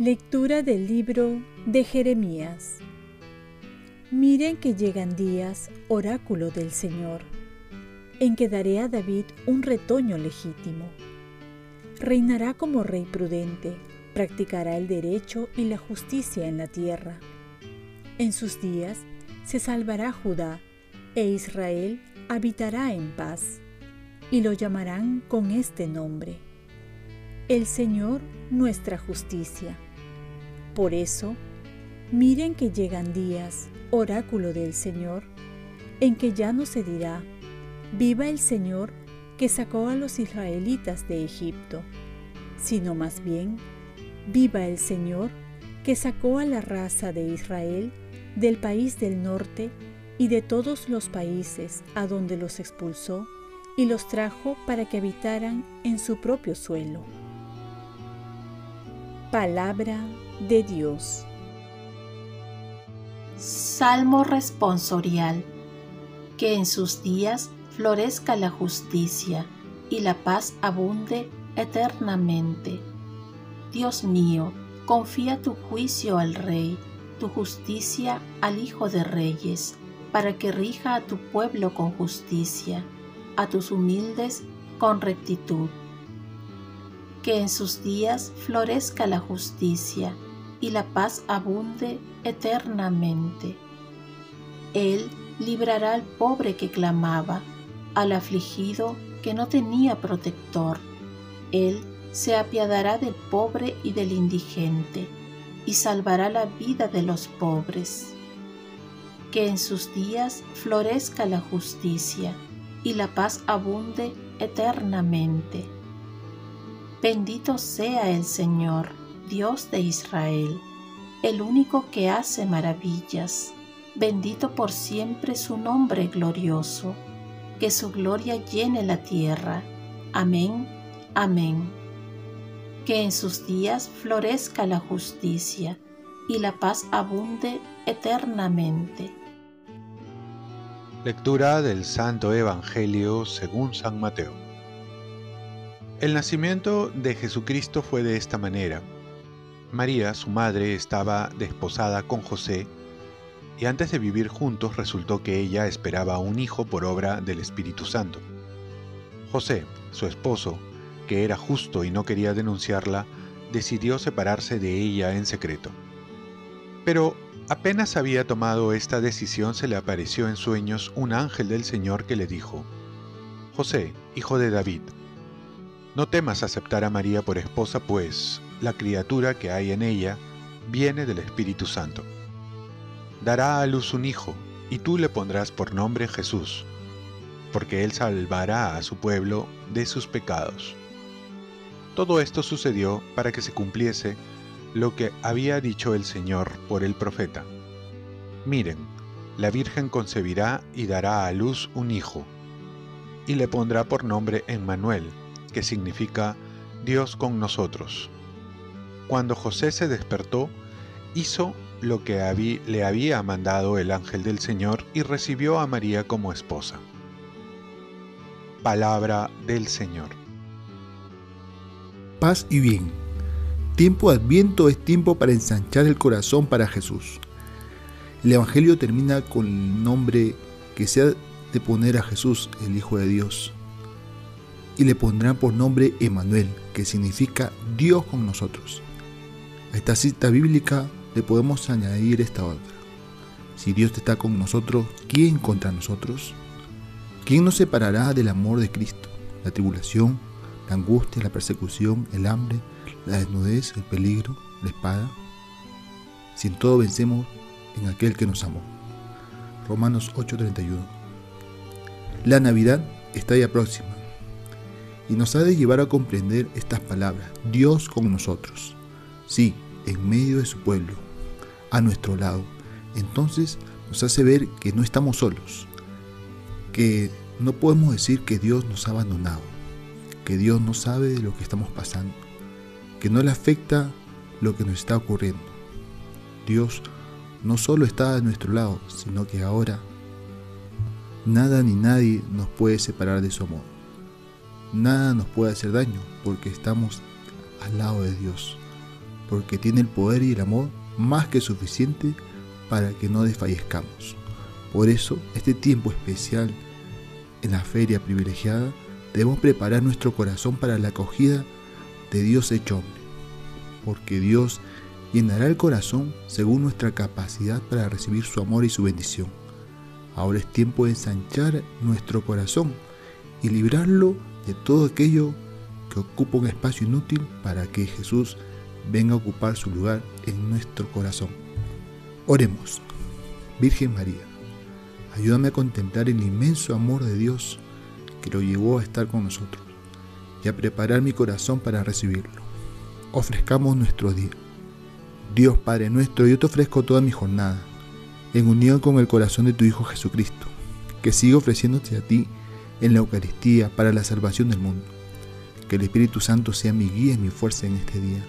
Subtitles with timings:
[0.00, 2.78] Lectura del libro de Jeremías.
[4.10, 7.20] Miren que llegan días, oráculo del Señor,
[8.18, 10.86] en que daré a David un retoño legítimo.
[11.98, 13.76] Reinará como rey prudente,
[14.14, 17.18] practicará el derecho y la justicia en la tierra.
[18.18, 18.98] En sus días
[19.44, 20.60] se salvará Judá,
[21.14, 23.60] e Israel habitará en paz,
[24.30, 26.36] y lo llamarán con este nombre.
[27.48, 28.20] El Señor
[28.50, 29.76] nuestra justicia.
[30.74, 31.34] Por eso,
[32.12, 35.24] miren que llegan días, oráculo del Señor,
[36.00, 37.22] en que ya no se dirá,
[37.98, 38.92] viva el Señor
[39.36, 41.82] que sacó a los israelitas de Egipto,
[42.56, 43.56] sino más bien,
[44.32, 45.30] viva el Señor
[45.84, 47.92] que sacó a la raza de Israel
[48.36, 49.70] del país del norte
[50.18, 53.26] y de todos los países a donde los expulsó
[53.76, 57.02] y los trajo para que habitaran en su propio suelo.
[59.32, 59.98] Palabra
[60.48, 61.24] de Dios.
[63.36, 65.42] Salmo responsorial.
[66.36, 69.46] Que en sus días florezca la justicia
[69.88, 72.89] y la paz abunde eternamente.
[73.72, 74.52] Dios mío,
[74.86, 76.78] confía tu juicio al Rey,
[77.18, 79.76] tu justicia al Hijo de Reyes,
[80.12, 82.84] para que rija a tu pueblo con justicia,
[83.36, 84.42] a tus humildes
[84.78, 85.68] con rectitud
[87.22, 90.14] que en sus días florezca la justicia
[90.60, 93.56] y la paz abunde eternamente.
[94.74, 97.42] Él librará al pobre que clamaba,
[97.94, 100.78] al afligido que no tenía protector.
[101.52, 101.82] Él
[102.12, 105.08] se apiadará del pobre y del indigente,
[105.66, 108.14] y salvará la vida de los pobres.
[109.30, 112.34] Que en sus días florezca la justicia,
[112.82, 115.68] y la paz abunde eternamente
[117.02, 118.90] Bendito sea el Señor,
[119.30, 120.60] Dios de Israel,
[121.22, 123.54] el único que hace maravillas.
[123.94, 126.94] Bendito por siempre su nombre glorioso,
[127.58, 129.62] que su gloria llene la tierra.
[130.12, 130.68] Amén,
[131.14, 131.79] amén.
[132.86, 135.78] Que en sus días florezca la justicia
[136.28, 139.12] y la paz abunde eternamente.
[141.04, 144.32] Lectura del Santo Evangelio según San Mateo.
[146.00, 148.82] El nacimiento de Jesucristo fue de esta manera.
[149.72, 152.66] María, su madre, estaba desposada con José
[153.58, 157.84] y antes de vivir juntos resultó que ella esperaba un hijo por obra del Espíritu
[157.84, 158.18] Santo.
[159.30, 160.58] José, su esposo,
[161.10, 163.04] que era justo y no quería denunciarla,
[163.52, 165.70] decidió separarse de ella en secreto.
[166.84, 167.16] Pero
[167.48, 172.14] apenas había tomado esta decisión se le apareció en sueños un ángel del Señor que
[172.14, 172.64] le dijo,
[173.56, 174.82] José, hijo de David,
[175.96, 180.16] no temas aceptar a María por esposa, pues la criatura que hay en ella
[180.70, 182.04] viene del Espíritu Santo.
[183.24, 184.32] Dará a luz un hijo,
[184.70, 186.64] y tú le pondrás por nombre Jesús,
[187.52, 190.76] porque él salvará a su pueblo de sus pecados.
[191.94, 194.16] Todo esto sucedió para que se cumpliese
[194.74, 197.44] lo que había dicho el Señor por el profeta.
[198.46, 198.78] Miren,
[199.36, 202.24] la Virgen concebirá y dará a luz un hijo,
[203.26, 205.10] y le pondrá por nombre Emmanuel,
[205.52, 206.36] que significa
[206.84, 208.10] Dios con nosotros.
[209.08, 210.48] Cuando José se despertó,
[211.14, 216.32] hizo lo que le había mandado el ángel del Señor y recibió a María como
[216.32, 216.78] esposa.
[218.62, 220.19] Palabra del Señor.
[222.20, 222.92] Paz y bien.
[223.76, 227.18] Tiempo adviento es tiempo para ensanchar el corazón para Jesús.
[228.22, 230.36] El Evangelio termina con el nombre
[230.76, 233.52] que se ha de poner a Jesús, el Hijo de Dios
[234.80, 238.80] y le pondrán por nombre Emanuel, que significa Dios con nosotros.
[239.74, 242.62] A esta cita bíblica le podemos añadir esta otra.
[243.56, 246.32] Si Dios está con nosotros, ¿quién contra nosotros?
[247.26, 249.10] ¿Quién nos separará del amor de Cristo?
[249.44, 250.18] La tribulación,
[250.70, 252.60] la angustia, la persecución, el hambre,
[253.04, 255.10] la desnudez, el peligro, la espada.
[256.36, 257.26] Si en todo vencemos
[257.76, 258.62] en aquel que nos amó.
[259.68, 260.78] Romanos 8:31.
[262.24, 262.84] La Navidad
[263.14, 263.88] está ya próxima
[265.08, 267.28] y nos ha de llevar a comprender estas palabras.
[267.50, 268.76] Dios con nosotros.
[269.26, 269.54] Sí,
[269.86, 270.94] en medio de su pueblo,
[271.72, 272.44] a nuestro lado.
[272.94, 273.58] Entonces
[273.88, 275.66] nos hace ver que no estamos solos,
[276.72, 279.40] que no podemos decir que Dios nos ha abandonado,
[280.30, 282.14] que Dios no sabe de lo que estamos pasando,
[283.00, 283.90] que no le afecta
[284.40, 285.42] lo que nos está ocurriendo.
[286.46, 286.82] Dios
[287.42, 289.80] no solo está a nuestro lado, sino que ahora
[291.26, 293.62] nada ni nadie nos puede separar de su amor.
[294.72, 297.02] Nada nos puede hacer daño porque estamos
[297.62, 298.56] al lado de Dios,
[299.28, 302.14] porque tiene el poder y el amor más que suficiente
[302.68, 304.14] para que no desfallezcamos.
[304.72, 306.54] Por eso, este tiempo especial
[307.42, 308.72] en la feria privilegiada,
[309.12, 311.44] debemos preparar nuestro corazón para la acogida
[312.10, 313.00] de Dios hecho hombre,
[313.84, 314.60] porque Dios
[315.12, 319.28] llenará el corazón según nuestra capacidad para recibir su amor y su bendición.
[320.16, 322.72] Ahora es tiempo de ensanchar nuestro corazón
[323.42, 324.16] y librarlo
[324.46, 325.34] de todo aquello
[325.92, 328.36] que ocupa un espacio inútil para que Jesús
[328.90, 331.28] venga a ocupar su lugar en nuestro corazón.
[332.26, 332.80] Oremos.
[333.60, 334.22] Virgen María,
[335.14, 337.58] ayúdame a contemplar el inmenso amor de Dios
[338.20, 339.62] que lo llevó a estar con nosotros
[340.44, 342.42] y a preparar mi corazón para recibirlo.
[343.12, 344.30] Ofrezcamos nuestro día.
[345.34, 347.62] Dios Padre nuestro, yo te ofrezco toda mi jornada,
[348.34, 350.46] en unión con el corazón de tu Hijo Jesucristo,
[351.02, 352.26] que sigue ofreciéndote a ti
[352.80, 354.84] en la Eucaristía para la salvación del mundo.
[355.68, 358.24] Que el Espíritu Santo sea mi guía y mi fuerza en este día,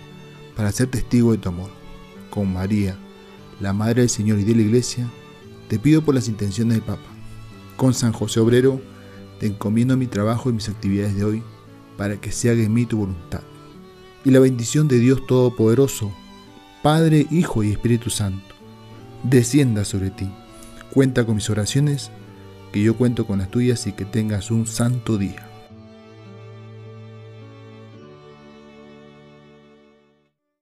[0.55, 1.71] para ser testigo de tu amor.
[2.29, 2.97] Con María,
[3.59, 5.09] la Madre del Señor y de la Iglesia,
[5.67, 7.09] te pido por las intenciones del Papa.
[7.77, 8.81] Con San José Obrero,
[9.41, 11.43] te encomiendo mi trabajo y mis actividades de hoy,
[11.97, 13.41] para que se haga en mí tu voluntad.
[14.23, 16.11] Y la bendición de Dios Todopoderoso,
[16.83, 18.53] Padre, Hijo y Espíritu Santo,
[19.23, 20.29] descienda sobre ti.
[20.93, 22.11] Cuenta con mis oraciones
[22.71, 25.50] que yo cuento con las tuyas y que tengas un santo día.